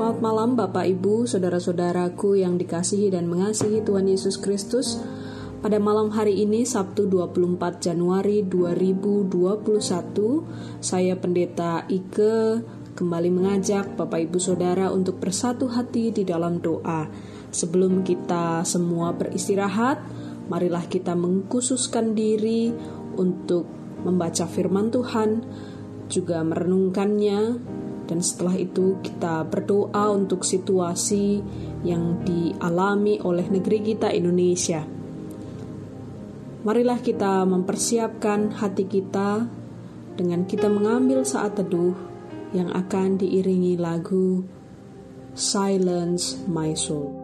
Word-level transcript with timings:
Selamat 0.00 0.24
malam 0.24 0.56
Bapak 0.56 0.88
Ibu, 0.96 1.28
saudara-saudaraku 1.28 2.40
yang 2.40 2.56
dikasihi 2.56 3.12
dan 3.12 3.28
mengasihi 3.28 3.84
Tuhan 3.84 4.08
Yesus 4.08 4.40
Kristus. 4.40 4.96
Pada 5.60 5.76
malam 5.76 6.08
hari 6.08 6.40
ini 6.40 6.64
Sabtu 6.64 7.04
24 7.04 7.84
Januari 7.84 8.40
2021, 8.40 9.60
saya 10.80 11.20
Pendeta 11.20 11.84
Ike 11.84 12.64
kembali 12.96 13.28
mengajak 13.28 13.92
Bapak 14.00 14.24
Ibu 14.24 14.40
Saudara 14.40 14.88
untuk 14.88 15.20
bersatu 15.20 15.68
hati 15.68 16.16
di 16.16 16.24
dalam 16.24 16.64
doa. 16.64 17.04
Sebelum 17.52 18.00
kita 18.00 18.64
semua 18.64 19.12
beristirahat, 19.12 20.00
marilah 20.48 20.88
kita 20.88 21.12
mengkhususkan 21.12 22.16
diri 22.16 22.72
untuk 23.20 23.68
membaca 24.00 24.48
firman 24.48 24.88
Tuhan, 24.88 25.44
juga 26.08 26.40
merenungkannya 26.40 27.68
dan 28.10 28.18
setelah 28.26 28.58
itu 28.58 28.98
kita 29.06 29.46
berdoa 29.46 30.10
untuk 30.10 30.42
situasi 30.42 31.38
yang 31.86 32.26
dialami 32.26 33.22
oleh 33.22 33.46
negeri 33.46 33.78
kita 33.94 34.10
Indonesia. 34.10 34.82
Marilah 36.66 36.98
kita 36.98 37.46
mempersiapkan 37.46 38.58
hati 38.58 38.84
kita 38.90 39.46
dengan 40.18 40.42
kita 40.44 40.66
mengambil 40.66 41.22
saat 41.22 41.54
teduh 41.54 41.94
yang 42.50 42.74
akan 42.74 43.14
diiringi 43.14 43.78
lagu 43.78 44.42
Silence 45.38 46.42
My 46.50 46.74
Soul. 46.74 47.19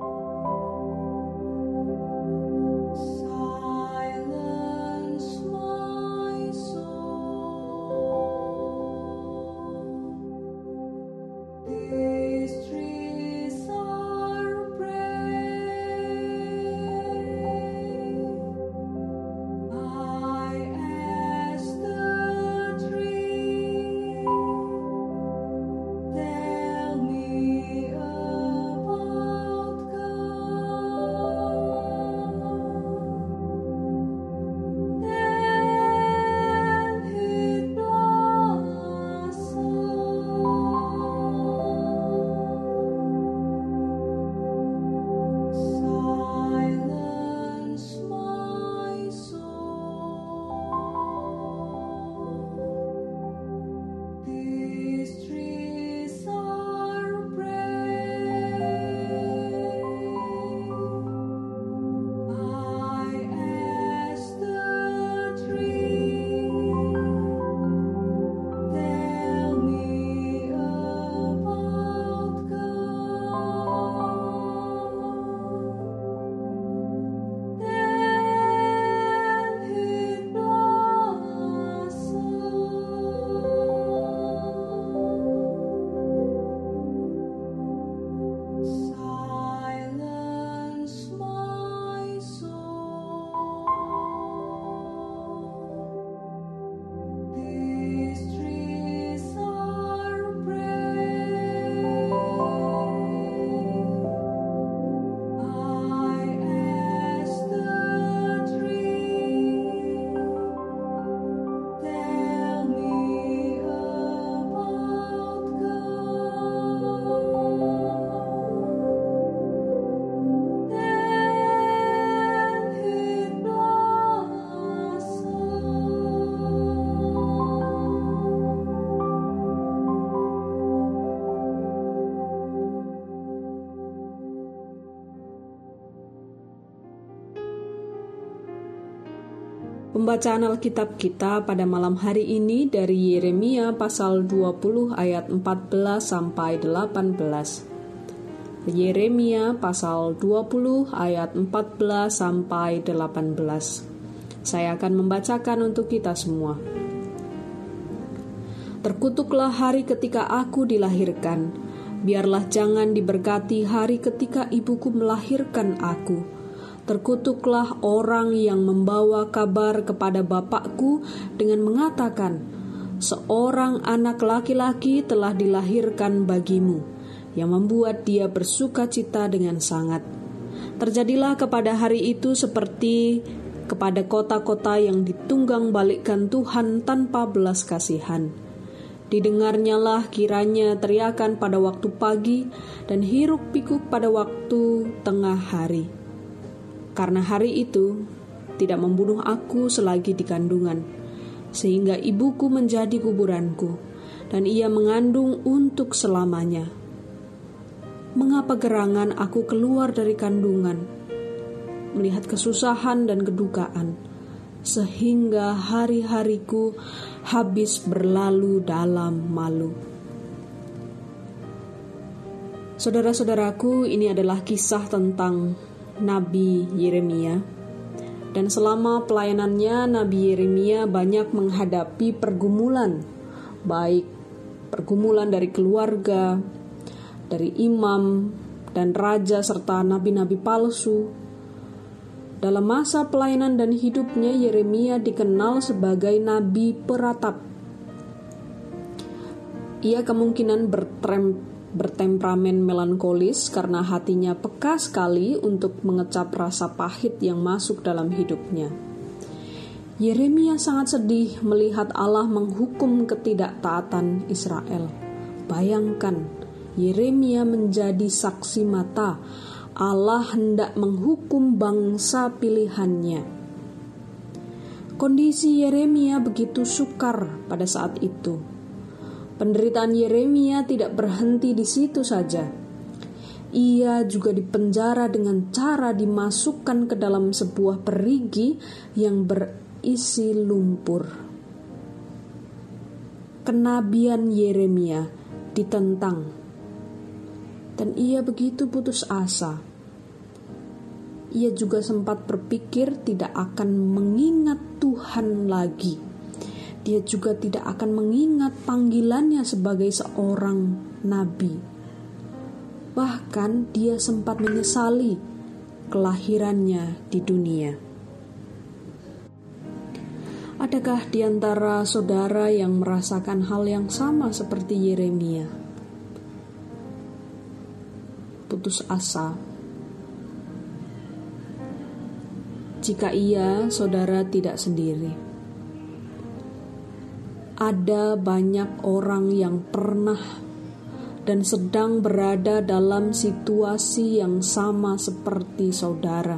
Pembacaan 140.06 140.46
Alkitab 140.46 141.02
kita 141.02 141.42
pada 141.42 141.66
malam 141.66 141.98
hari 141.98 142.38
ini 142.38 142.70
dari 142.70 143.18
Yeremia 143.18 143.74
pasal 143.74 144.22
20 144.22 144.94
ayat 144.94 145.26
14 145.26 145.42
sampai 145.98 146.62
18. 146.62 148.70
Yeremia 148.70 149.58
pasal 149.58 150.14
20 150.14 150.94
ayat 150.94 151.34
14 151.34 152.06
sampai 152.06 152.86
18. 152.86 153.34
Saya 154.46 154.78
akan 154.78 154.92
membacakan 154.94 155.74
untuk 155.74 155.90
kita 155.90 156.14
semua. 156.14 156.54
Terkutuklah 158.86 159.50
hari 159.50 159.82
ketika 159.82 160.30
aku 160.30 160.70
dilahirkan. 160.70 161.50
Biarlah 162.06 162.46
jangan 162.46 162.94
diberkati 162.94 163.66
hari 163.66 163.98
ketika 163.98 164.46
ibuku 164.54 164.86
melahirkan 164.86 165.74
aku 165.82 166.35
Terkutuklah 166.86 167.82
orang 167.82 168.30
yang 168.30 168.62
membawa 168.62 169.26
kabar 169.34 169.82
kepada 169.82 170.22
bapakku 170.22 171.02
dengan 171.34 171.66
mengatakan, 171.66 172.46
"Seorang 173.02 173.82
anak 173.82 174.22
laki-laki 174.22 175.02
telah 175.02 175.34
dilahirkan 175.34 176.30
bagimu," 176.30 176.86
yang 177.34 177.50
membuat 177.50 178.06
dia 178.06 178.30
bersuka 178.30 178.86
cita 178.86 179.26
dengan 179.26 179.58
sangat. 179.58 180.06
Terjadilah 180.78 181.34
kepada 181.34 181.74
hari 181.74 182.06
itu 182.06 182.38
seperti 182.38 183.18
kepada 183.66 184.06
kota-kota 184.06 184.78
yang 184.78 185.02
ditunggang 185.02 185.74
balikkan 185.74 186.30
Tuhan 186.30 186.86
tanpa 186.86 187.26
belas 187.26 187.66
kasihan. 187.66 188.30
Didengarnyalah 189.10 190.06
kiranya 190.14 190.78
teriakan 190.78 191.34
pada 191.34 191.58
waktu 191.58 191.90
pagi 191.98 192.46
dan 192.86 193.02
hiruk 193.02 193.50
pikuk 193.50 193.90
pada 193.90 194.06
waktu 194.06 194.86
tengah 195.02 195.34
hari 195.34 195.95
karena 196.96 197.20
hari 197.20 197.52
itu 197.60 198.08
tidak 198.56 198.80
membunuh 198.80 199.20
aku 199.20 199.68
selagi 199.68 200.16
di 200.16 200.24
kandungan, 200.24 200.80
sehingga 201.52 202.00
ibuku 202.00 202.48
menjadi 202.48 202.96
kuburanku, 202.96 203.76
dan 204.32 204.48
ia 204.48 204.72
mengandung 204.72 205.44
untuk 205.44 205.92
selamanya. 205.92 206.72
Mengapa 208.16 208.56
gerangan 208.56 209.12
aku 209.12 209.44
keluar 209.44 209.92
dari 209.92 210.16
kandungan, 210.16 210.88
melihat 211.92 212.24
kesusahan 212.24 213.04
dan 213.04 213.20
kedukaan, 213.20 214.00
sehingga 214.64 215.52
hari-hariku 215.52 216.72
habis 217.28 217.84
berlalu 217.84 218.64
dalam 218.64 219.20
malu. 219.28 219.76
Saudara-saudaraku, 222.76 223.88
ini 223.88 224.12
adalah 224.12 224.44
kisah 224.44 224.84
tentang 224.88 225.56
Nabi 226.00 226.68
Yeremia. 226.76 227.40
Dan 228.36 228.52
selama 228.52 229.08
pelayanannya, 229.08 229.96
Nabi 229.96 230.18
Yeremia 230.32 230.84
banyak 230.84 231.32
menghadapi 231.32 232.12
pergumulan, 232.12 233.00
baik 233.64 234.04
pergumulan 234.68 235.32
dari 235.32 235.48
keluarga, 235.48 236.36
dari 237.32 237.48
imam, 237.64 238.28
dan 238.76 238.92
raja, 238.92 239.40
serta 239.40 239.80
nabi-nabi 239.80 240.36
palsu. 240.36 241.08
Dalam 242.36 242.68
masa 242.68 243.08
pelayanan 243.08 243.56
dan 243.56 243.72
hidupnya, 243.72 244.36
Yeremia 244.36 245.00
dikenal 245.00 245.64
sebagai 245.64 246.12
nabi 246.20 246.76
peratap. 246.76 247.40
Ia 249.80 250.04
kemungkinan 250.04 250.68
bertrem, 250.68 251.55
bertemperamen 251.76 252.64
melankolis 252.64 253.52
karena 253.52 253.84
hatinya 253.84 254.32
peka 254.32 254.80
sekali 254.80 255.36
untuk 255.36 255.84
mengecap 255.84 256.32
rasa 256.32 256.72
pahit 256.72 257.20
yang 257.20 257.44
masuk 257.44 257.84
dalam 257.84 258.08
hidupnya. 258.08 258.72
Yeremia 260.00 260.56
sangat 260.56 260.96
sedih 260.96 261.40
melihat 261.44 261.92
Allah 261.92 262.24
menghukum 262.24 263.04
ketidaktaatan 263.04 264.28
Israel. 264.32 264.88
Bayangkan, 265.48 266.24
Yeremia 266.76 267.44
menjadi 267.44 268.08
saksi 268.08 268.64
mata 268.64 269.16
Allah 269.76 270.24
hendak 270.32 270.72
menghukum 270.76 271.60
bangsa 271.60 272.32
pilihannya. 272.32 273.24
Kondisi 274.96 275.60
Yeremia 275.60 276.20
begitu 276.24 276.64
sukar 276.64 277.28
pada 277.48 277.68
saat 277.68 278.00
itu 278.00 278.55
Penderitaan 279.36 279.92
Yeremia 279.92 280.64
tidak 280.64 280.96
berhenti 280.96 281.52
di 281.52 281.68
situ 281.68 282.00
saja. 282.00 282.48
Ia 283.52 284.00
juga 284.08 284.32
dipenjara 284.32 285.12
dengan 285.12 285.52
cara 285.52 285.92
dimasukkan 285.92 286.88
ke 286.88 286.96
dalam 286.96 287.36
sebuah 287.36 287.84
perigi 287.84 288.56
yang 288.96 289.28
berisi 289.28 290.32
lumpur. 290.32 291.04
Kenabian 293.44 294.32
Yeremia 294.32 295.04
ditentang, 295.52 296.18
dan 297.76 297.92
ia 297.92 298.24
begitu 298.24 298.72
putus 298.72 299.04
asa. 299.04 299.60
Ia 301.36 301.52
juga 301.52 301.84
sempat 301.84 302.24
berpikir 302.24 303.04
tidak 303.04 303.36
akan 303.36 303.68
mengingat 303.92 304.80
Tuhan 304.80 305.44
lagi 305.52 306.05
dia 306.86 307.02
juga 307.02 307.34
tidak 307.34 307.66
akan 307.66 307.98
mengingat 307.98 308.54
panggilannya 308.62 309.42
sebagai 309.42 309.90
seorang 309.90 310.78
nabi. 311.02 311.58
Bahkan 312.94 313.74
dia 313.74 313.98
sempat 313.98 314.38
menyesali 314.38 315.18
kelahirannya 315.90 317.10
di 317.10 317.18
dunia. 317.18 317.74
Adakah 320.62 321.10
di 321.10 321.26
antara 321.26 321.82
saudara 321.82 322.54
yang 322.54 322.78
merasakan 322.78 323.50
hal 323.50 323.66
yang 323.66 323.90
sama 323.90 324.30
seperti 324.30 324.78
Yeremia? 324.78 325.50
Putus 328.46 328.86
asa. 328.86 329.34
Jika 332.78 333.10
iya, 333.10 333.66
saudara 333.74 334.22
tidak 334.22 334.54
sendiri 334.62 335.25
ada 337.56 338.20
banyak 338.20 338.84
orang 338.84 339.32
yang 339.32 339.64
pernah 339.72 340.20
dan 341.24 341.40
sedang 341.40 342.04
berada 342.04 342.60
dalam 342.60 343.16
situasi 343.16 344.20
yang 344.20 344.44
sama 344.44 345.00
seperti 345.00 345.72
saudara. 345.72 346.36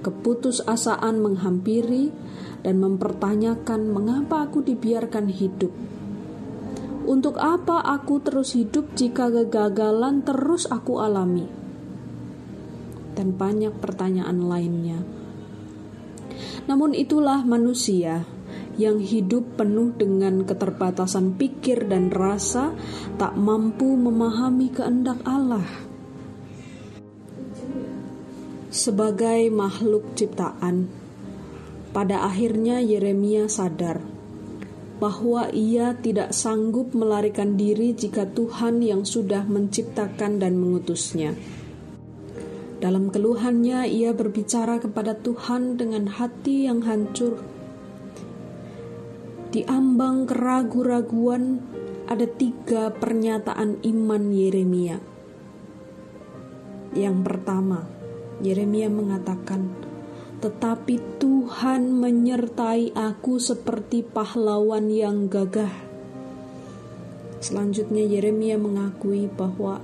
Keputusasaan 0.00 1.20
menghampiri 1.20 2.08
dan 2.64 2.80
mempertanyakan 2.80 3.92
mengapa 3.92 4.48
aku 4.48 4.64
dibiarkan 4.64 5.28
hidup. 5.28 5.72
Untuk 7.04 7.36
apa 7.36 7.84
aku 7.84 8.24
terus 8.24 8.56
hidup 8.56 8.96
jika 8.96 9.28
kegagalan 9.28 10.24
terus 10.24 10.64
aku 10.64 10.96
alami? 11.04 11.44
Dan 13.12 13.36
banyak 13.36 13.76
pertanyaan 13.76 14.48
lainnya. 14.48 15.04
Namun 16.64 16.96
itulah 16.96 17.44
manusia 17.44 18.33
yang 18.76 18.98
hidup 18.98 19.56
penuh 19.58 19.94
dengan 19.94 20.42
keterbatasan 20.42 21.38
pikir 21.38 21.86
dan 21.86 22.10
rasa, 22.10 22.74
tak 23.16 23.38
mampu 23.38 23.94
memahami 23.94 24.70
kehendak 24.70 25.22
Allah. 25.22 25.66
Sebagai 28.74 29.54
makhluk 29.54 30.18
ciptaan, 30.18 30.90
pada 31.94 32.26
akhirnya 32.26 32.82
Yeremia 32.82 33.46
sadar 33.46 34.02
bahwa 34.98 35.50
ia 35.54 35.94
tidak 35.94 36.34
sanggup 36.34 36.90
melarikan 36.94 37.54
diri 37.54 37.94
jika 37.94 38.26
Tuhan 38.26 38.82
yang 38.82 39.06
sudah 39.06 39.46
menciptakan 39.46 40.42
dan 40.42 40.58
mengutusnya. 40.58 41.38
Dalam 42.82 43.08
keluhannya, 43.08 43.86
ia 43.88 44.10
berbicara 44.12 44.82
kepada 44.82 45.16
Tuhan 45.16 45.80
dengan 45.80 46.10
hati 46.10 46.66
yang 46.66 46.82
hancur 46.82 47.53
di 49.54 49.62
ambang 49.70 50.26
keragu-raguan 50.26 51.62
ada 52.10 52.26
tiga 52.26 52.90
pernyataan 52.90 53.86
iman 53.86 54.34
Yeremia. 54.34 54.98
Yang 56.90 57.16
pertama, 57.22 57.86
Yeremia 58.42 58.90
mengatakan, 58.90 59.70
"Tetapi 60.42 61.22
Tuhan 61.22 61.86
menyertai 61.86 62.98
aku 62.98 63.38
seperti 63.38 64.02
pahlawan 64.02 64.90
yang 64.90 65.30
gagah." 65.30 65.70
Selanjutnya, 67.38 68.02
Yeremia 68.02 68.58
mengakui 68.58 69.30
bahwa 69.30 69.78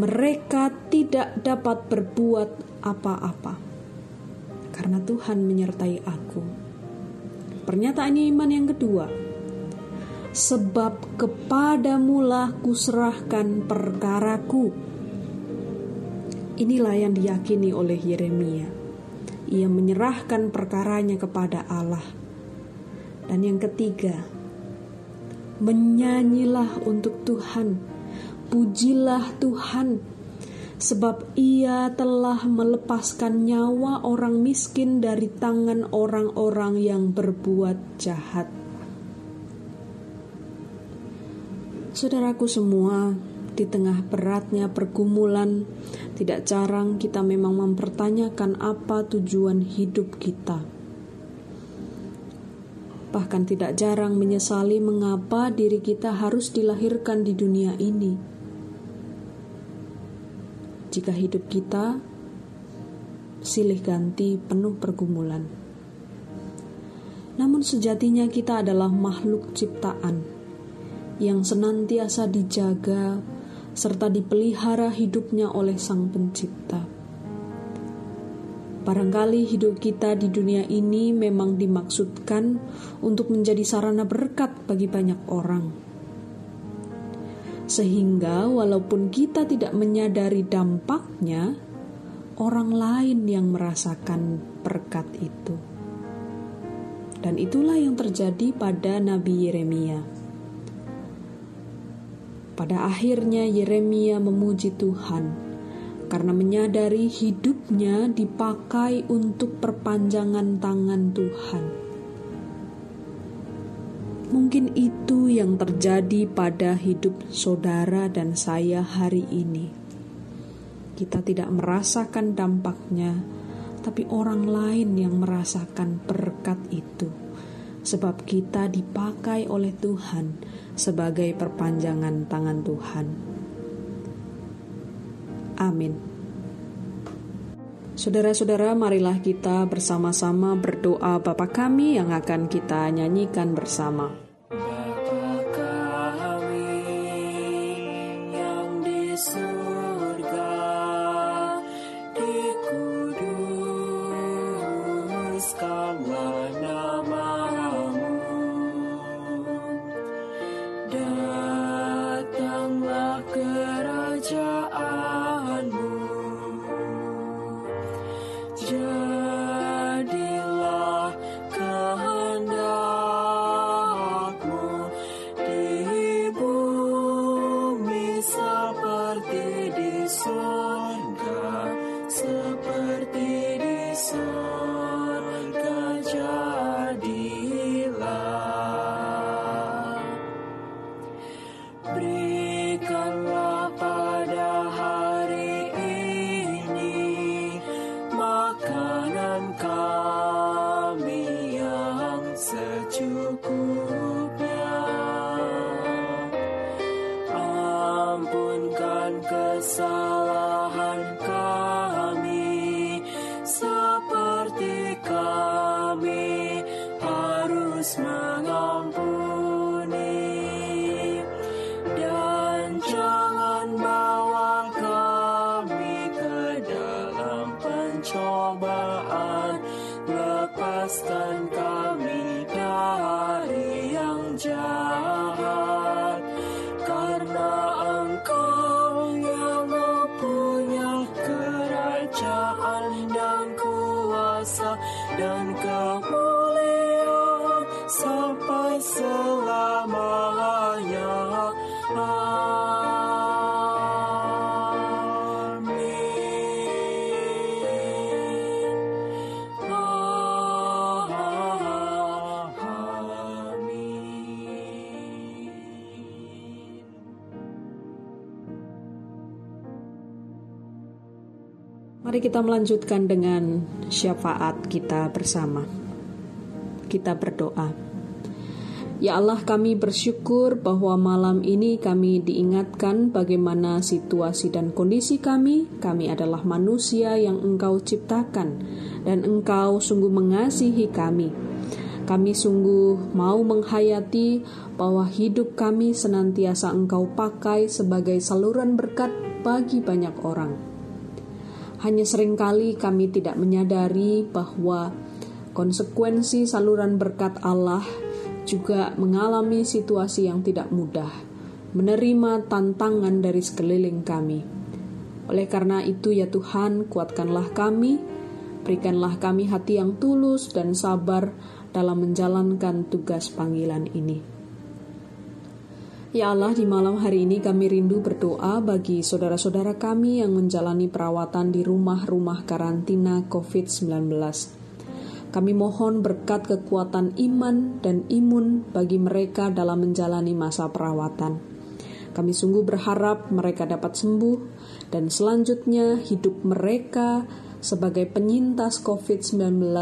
mereka 0.00 0.72
tidak 0.88 1.44
dapat 1.44 1.92
berbuat 1.92 2.80
apa-apa 2.80 3.60
karena 4.72 4.96
Tuhan 5.04 5.44
menyertai 5.44 6.00
aku. 6.08 6.63
Pernyataan 7.64 8.20
iman 8.20 8.50
yang 8.52 8.68
kedua, 8.68 9.08
sebab 10.36 11.16
kepadamulah 11.16 12.52
kuserahkan 12.60 13.64
perkaraku. 13.64 14.68
Inilah 16.60 16.94
yang 16.94 17.16
diyakini 17.16 17.72
oleh 17.72 17.96
Yeremia. 17.96 18.68
Ia 19.48 19.68
menyerahkan 19.68 20.52
perkaranya 20.52 21.16
kepada 21.16 21.64
Allah. 21.66 22.04
Dan 23.24 23.40
yang 23.40 23.56
ketiga, 23.56 24.12
menyanyilah 25.64 26.84
untuk 26.84 27.24
Tuhan, 27.24 27.80
pujilah 28.52 29.40
Tuhan 29.40 30.13
sebab 30.78 31.38
ia 31.38 31.94
telah 31.94 32.42
melepaskan 32.42 33.46
nyawa 33.46 34.02
orang 34.02 34.42
miskin 34.42 34.98
dari 34.98 35.30
tangan 35.30 35.86
orang-orang 35.94 36.82
yang 36.82 37.14
berbuat 37.14 37.78
jahat. 38.02 38.50
Saudaraku 41.94 42.50
semua, 42.50 43.14
di 43.54 43.70
tengah 43.70 44.02
beratnya 44.02 44.66
pergumulan, 44.66 45.62
tidak 46.18 46.42
jarang 46.42 46.98
kita 46.98 47.22
memang 47.22 47.54
mempertanyakan 47.54 48.58
apa 48.58 49.06
tujuan 49.06 49.62
hidup 49.62 50.18
kita. 50.18 50.66
Bahkan 53.14 53.46
tidak 53.46 53.78
jarang 53.78 54.18
menyesali 54.18 54.82
mengapa 54.82 55.54
diri 55.54 55.78
kita 55.78 56.18
harus 56.18 56.50
dilahirkan 56.50 57.22
di 57.22 57.30
dunia 57.30 57.78
ini 57.78 58.33
jika 60.94 61.10
hidup 61.10 61.50
kita 61.50 61.98
silih 63.42 63.82
ganti 63.82 64.38
penuh 64.38 64.78
pergumulan. 64.78 65.42
Namun 67.34 67.66
sejatinya 67.66 68.30
kita 68.30 68.62
adalah 68.62 68.94
makhluk 68.94 69.58
ciptaan 69.58 70.22
yang 71.18 71.42
senantiasa 71.42 72.30
dijaga 72.30 73.18
serta 73.74 74.06
dipelihara 74.06 74.94
hidupnya 74.94 75.50
oleh 75.50 75.74
Sang 75.74 76.14
Pencipta. 76.14 76.86
Barangkali 78.86 79.50
hidup 79.50 79.82
kita 79.82 80.14
di 80.14 80.30
dunia 80.30 80.62
ini 80.70 81.10
memang 81.10 81.58
dimaksudkan 81.58 82.54
untuk 83.02 83.34
menjadi 83.34 83.66
sarana 83.66 84.06
berkat 84.06 84.54
bagi 84.70 84.86
banyak 84.86 85.26
orang 85.26 85.83
sehingga 87.64 88.44
walaupun 88.44 89.08
kita 89.08 89.48
tidak 89.48 89.72
menyadari 89.72 90.44
dampaknya, 90.44 91.56
orang 92.36 92.70
lain 92.74 93.18
yang 93.24 93.52
merasakan 93.52 94.40
berkat 94.60 95.08
itu. 95.20 95.56
Dan 97.24 97.40
itulah 97.40 97.80
yang 97.80 97.96
terjadi 97.96 98.52
pada 98.52 99.00
Nabi 99.00 99.48
Yeremia. 99.48 100.00
Pada 102.54 102.86
akhirnya 102.86 103.48
Yeremia 103.48 104.20
memuji 104.22 104.70
Tuhan 104.76 105.34
karena 106.06 106.30
menyadari 106.30 107.10
hidupnya 107.10 108.06
dipakai 108.12 109.08
untuk 109.10 109.58
perpanjangan 109.58 110.62
tangan 110.62 111.10
Tuhan 111.10 111.73
Mungkin 114.44 114.76
itu 114.76 115.32
yang 115.32 115.56
terjadi 115.56 116.28
pada 116.28 116.76
hidup 116.76 117.16
saudara 117.32 118.12
dan 118.12 118.36
saya 118.36 118.84
hari 118.84 119.24
ini. 119.32 119.72
Kita 120.92 121.24
tidak 121.24 121.48
merasakan 121.48 122.36
dampaknya, 122.36 123.24
tapi 123.80 124.04
orang 124.12 124.44
lain 124.44 125.00
yang 125.00 125.16
merasakan 125.16 125.96
berkat 126.04 126.60
itu. 126.68 127.08
sebab 127.84 128.24
kita 128.24 128.72
dipakai 128.72 129.44
oleh 129.44 129.76
Tuhan 129.76 130.40
sebagai 130.72 131.36
perpanjangan 131.36 132.24
tangan 132.24 132.58
Tuhan. 132.64 133.06
Amin. 135.60 135.92
Saudara-saudara, 137.94 138.72
marilah 138.74 139.20
kita 139.20 139.68
bersama-sama 139.68 140.56
berdoa 140.56 141.20
Bapa 141.20 141.46
kami 141.46 142.00
yang 142.00 142.10
akan 142.10 142.48
kita 142.50 142.90
nyanyikan 142.90 143.54
bersama. 143.54 144.23
Mari 272.04 272.30
kita 272.30 272.40
melanjutkan 272.40 273.04
dengan 273.04 273.60
syafaat 273.92 274.70
kita 274.72 275.12
bersama. 275.12 275.66
Kita 276.88 277.12
berdoa. 277.12 277.93
Ya 279.02 279.18
Allah, 279.18 279.42
kami 279.42 279.74
bersyukur 279.74 280.54
bahwa 280.54 280.94
malam 280.94 281.42
ini 281.42 281.82
kami 281.82 282.22
diingatkan 282.22 283.10
bagaimana 283.10 283.82
situasi 283.82 284.54
dan 284.54 284.70
kondisi 284.70 285.18
kami. 285.18 285.66
Kami 285.82 286.14
adalah 286.14 286.46
manusia 286.46 287.18
yang 287.18 287.42
Engkau 287.42 287.82
ciptakan, 287.82 288.62
dan 289.02 289.26
Engkau 289.26 289.82
sungguh 289.82 290.06
mengasihi 290.06 290.86
kami. 290.94 291.34
Kami 292.06 292.32
sungguh 292.38 293.16
mau 293.18 293.42
menghayati 293.42 294.46
bahwa 294.78 295.10
hidup 295.10 295.58
kami 295.58 295.90
senantiasa 295.90 296.70
Engkau 296.70 297.10
pakai 297.18 297.66
sebagai 297.66 298.22
saluran 298.22 298.78
berkat 298.78 299.10
bagi 299.42 299.82
banyak 299.82 300.14
orang. 300.22 300.54
Hanya 301.82 302.06
sering 302.06 302.38
kali 302.38 302.78
kami 302.78 303.10
tidak 303.10 303.34
menyadari 303.34 304.22
bahwa 304.22 304.94
konsekuensi 305.50 306.46
saluran 306.46 306.96
berkat 306.96 307.42
Allah 307.42 307.82
juga 308.44 308.92
mengalami 308.94 309.64
situasi 309.64 310.28
yang 310.28 310.44
tidak 310.44 310.68
mudah, 310.70 311.10
menerima 311.72 312.46
tantangan 312.46 313.24
dari 313.24 313.42
sekeliling 313.42 314.04
kami. 314.04 314.40
Oleh 315.26 315.48
karena 315.48 315.80
itu, 315.80 316.12
ya 316.12 316.28
Tuhan, 316.28 316.86
kuatkanlah 316.92 317.56
kami, 317.56 317.96
berikanlah 318.62 319.16
kami 319.16 319.48
hati 319.48 319.80
yang 319.80 319.96
tulus 319.96 320.52
dan 320.52 320.76
sabar 320.76 321.32
dalam 321.72 322.04
menjalankan 322.04 322.86
tugas 322.86 323.32
panggilan 323.32 323.88
ini. 323.96 324.34
Ya 326.14 326.30
Allah, 326.30 326.54
di 326.54 326.62
malam 326.62 327.02
hari 327.02 327.26
ini 327.26 327.42
kami 327.42 327.66
rindu 327.66 327.98
berdoa 327.98 328.62
bagi 328.62 329.02
saudara-saudara 329.02 329.74
kami 329.74 330.22
yang 330.22 330.30
menjalani 330.30 330.86
perawatan 330.86 331.50
di 331.50 331.66
rumah-rumah 331.66 332.46
karantina 332.46 333.26
COVID-19. 333.26 334.63
Kami 335.34 335.50
mohon 335.50 335.98
berkat 335.98 336.46
kekuatan 336.46 337.18
iman 337.18 337.82
dan 337.82 338.06
imun 338.06 338.70
bagi 338.70 339.02
mereka 339.02 339.50
dalam 339.50 339.82
menjalani 339.82 340.30
masa 340.30 340.70
perawatan. 340.70 341.42
Kami 342.14 342.30
sungguh 342.30 342.62
berharap 342.62 343.34
mereka 343.34 343.66
dapat 343.66 343.98
sembuh 343.98 344.38
dan 344.94 345.10
selanjutnya 345.10 345.98
hidup 346.06 346.46
mereka 346.46 347.26
sebagai 347.58 348.06
penyintas 348.06 348.78
COVID-19 348.78 349.74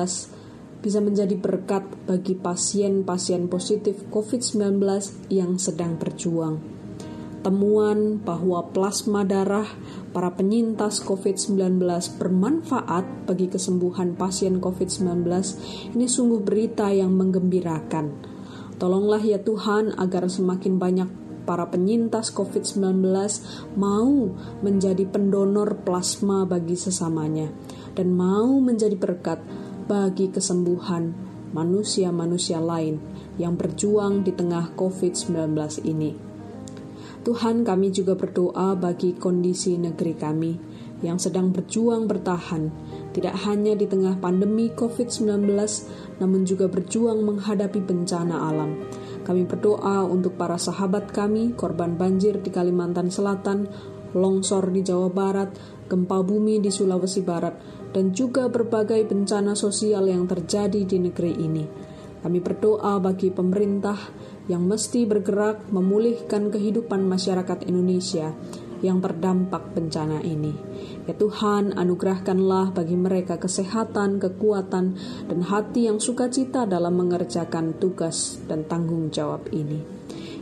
bisa 0.80 0.98
menjadi 1.04 1.36
berkat 1.36 1.84
bagi 2.08 2.32
pasien-pasien 2.32 3.52
positif 3.52 4.08
COVID-19 4.08 4.80
yang 5.28 5.60
sedang 5.60 6.00
berjuang. 6.00 6.71
Temuan 7.42 8.22
bahwa 8.22 8.70
plasma 8.70 9.26
darah 9.26 9.66
para 10.14 10.30
penyintas 10.38 11.02
COVID-19 11.02 11.82
bermanfaat 12.14 13.26
bagi 13.26 13.50
kesembuhan 13.50 14.14
pasien 14.14 14.62
COVID-19 14.62 15.26
ini 15.98 16.06
sungguh 16.06 16.38
berita 16.38 16.94
yang 16.94 17.10
menggembirakan. 17.18 18.14
Tolonglah 18.78 19.18
ya 19.26 19.42
Tuhan 19.42 19.98
agar 19.98 20.30
semakin 20.30 20.78
banyak 20.78 21.08
para 21.42 21.66
penyintas 21.66 22.30
COVID-19 22.30 23.10
mau 23.74 24.30
menjadi 24.62 25.02
pendonor 25.10 25.82
plasma 25.82 26.46
bagi 26.46 26.78
sesamanya 26.78 27.50
dan 27.98 28.14
mau 28.14 28.62
menjadi 28.62 28.94
berkat 28.94 29.42
bagi 29.90 30.30
kesembuhan 30.30 31.10
manusia-manusia 31.50 32.62
lain 32.62 33.02
yang 33.34 33.58
berjuang 33.58 34.22
di 34.22 34.30
tengah 34.30 34.72
COVID-19 34.78 35.58
ini. 35.90 36.31
Tuhan, 37.22 37.62
kami 37.62 37.94
juga 37.94 38.18
berdoa 38.18 38.74
bagi 38.74 39.14
kondisi 39.14 39.78
negeri 39.78 40.14
kami 40.18 40.52
yang 41.02 41.18
sedang 41.18 41.50
berjuang 41.50 42.06
bertahan, 42.06 42.70
tidak 43.10 43.34
hanya 43.46 43.74
di 43.74 43.90
tengah 43.90 44.18
pandemi 44.22 44.70
COVID-19, 44.70 45.50
namun 46.22 46.46
juga 46.46 46.70
berjuang 46.70 47.26
menghadapi 47.26 47.82
bencana 47.82 48.50
alam. 48.50 48.78
Kami 49.22 49.46
berdoa 49.46 50.06
untuk 50.06 50.38
para 50.38 50.58
sahabat 50.58 51.10
kami, 51.10 51.54
korban 51.54 51.98
banjir 51.98 52.38
di 52.42 52.50
Kalimantan 52.50 53.10
Selatan, 53.10 53.70
longsor 54.14 54.70
di 54.70 54.82
Jawa 54.82 55.10
Barat, 55.10 55.50
gempa 55.86 56.22
bumi 56.22 56.62
di 56.62 56.70
Sulawesi 56.70 57.22
Barat, 57.22 57.54
dan 57.94 58.14
juga 58.14 58.46
berbagai 58.50 59.02
bencana 59.06 59.54
sosial 59.58 60.10
yang 60.10 60.26
terjadi 60.26 60.86
di 60.86 60.98
negeri 61.02 61.32
ini. 61.38 61.64
Kami 62.22 62.38
berdoa 62.38 63.02
bagi 63.02 63.34
pemerintah 63.34 63.98
yang 64.50 64.66
mesti 64.66 65.06
bergerak 65.06 65.70
memulihkan 65.70 66.50
kehidupan 66.50 67.06
masyarakat 67.06 67.66
Indonesia 67.66 68.34
yang 68.82 68.98
terdampak 68.98 69.70
bencana 69.72 70.18
ini. 70.26 70.52
Ya 71.06 71.14
Tuhan, 71.14 71.78
anugerahkanlah 71.78 72.74
bagi 72.74 72.98
mereka 72.98 73.38
kesehatan, 73.38 74.18
kekuatan, 74.18 74.98
dan 75.30 75.40
hati 75.46 75.86
yang 75.86 76.02
sukacita 76.02 76.66
dalam 76.66 76.98
mengerjakan 76.98 77.78
tugas 77.78 78.42
dan 78.50 78.66
tanggung 78.66 79.08
jawab 79.14 79.46
ini. 79.54 79.80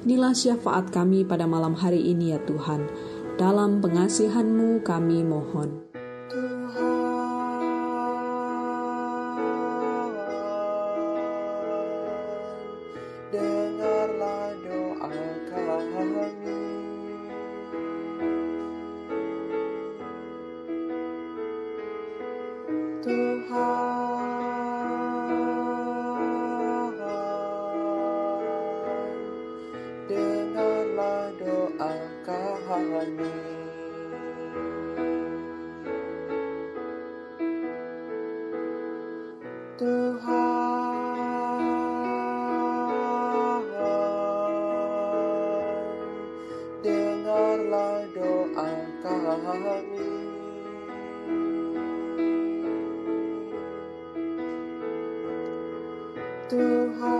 Inilah 0.00 0.33
syafaat 0.33 0.88
kami 0.88 1.28
pada 1.28 1.45
malam 1.45 1.76
hari 1.76 2.00
ini 2.00 2.33
ya 2.33 2.40
Tuhan. 2.40 2.88
Dalam 3.37 3.85
pengasihan-Mu 3.85 4.80
kami 4.80 5.21
mohon. 5.25 5.89
Tuhan. 23.02 24.19
to 56.50 56.92
hide. 56.99 57.19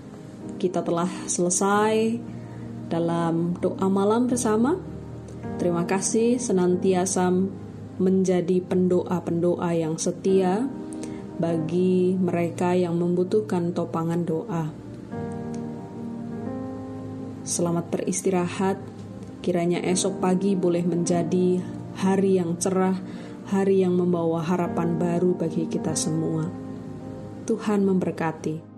kita 0.61 0.85
telah 0.85 1.09
selesai 1.25 2.21
dalam 2.85 3.57
doa 3.57 3.89
malam 3.89 4.29
bersama. 4.29 4.77
Terima 5.57 5.89
kasih 5.89 6.37
senantiasa 6.37 7.33
menjadi 7.97 8.61
pendoa-pendoa 8.61 9.73
yang 9.73 9.97
setia 9.97 10.69
bagi 11.41 12.13
mereka 12.13 12.77
yang 12.77 12.93
membutuhkan 12.93 13.73
topangan 13.73 14.21
doa. 14.21 14.69
Selamat 17.41 17.89
beristirahat, 17.89 18.77
kiranya 19.41 19.81
esok 19.81 20.21
pagi 20.21 20.53
boleh 20.53 20.85
menjadi 20.85 21.57
hari 21.97 22.37
yang 22.37 22.61
cerah, 22.61 23.01
hari 23.49 23.81
yang 23.81 23.97
membawa 23.97 24.45
harapan 24.45 25.01
baru 25.01 25.33
bagi 25.33 25.65
kita 25.65 25.97
semua. 25.97 26.45
Tuhan 27.49 27.81
memberkati. 27.81 28.70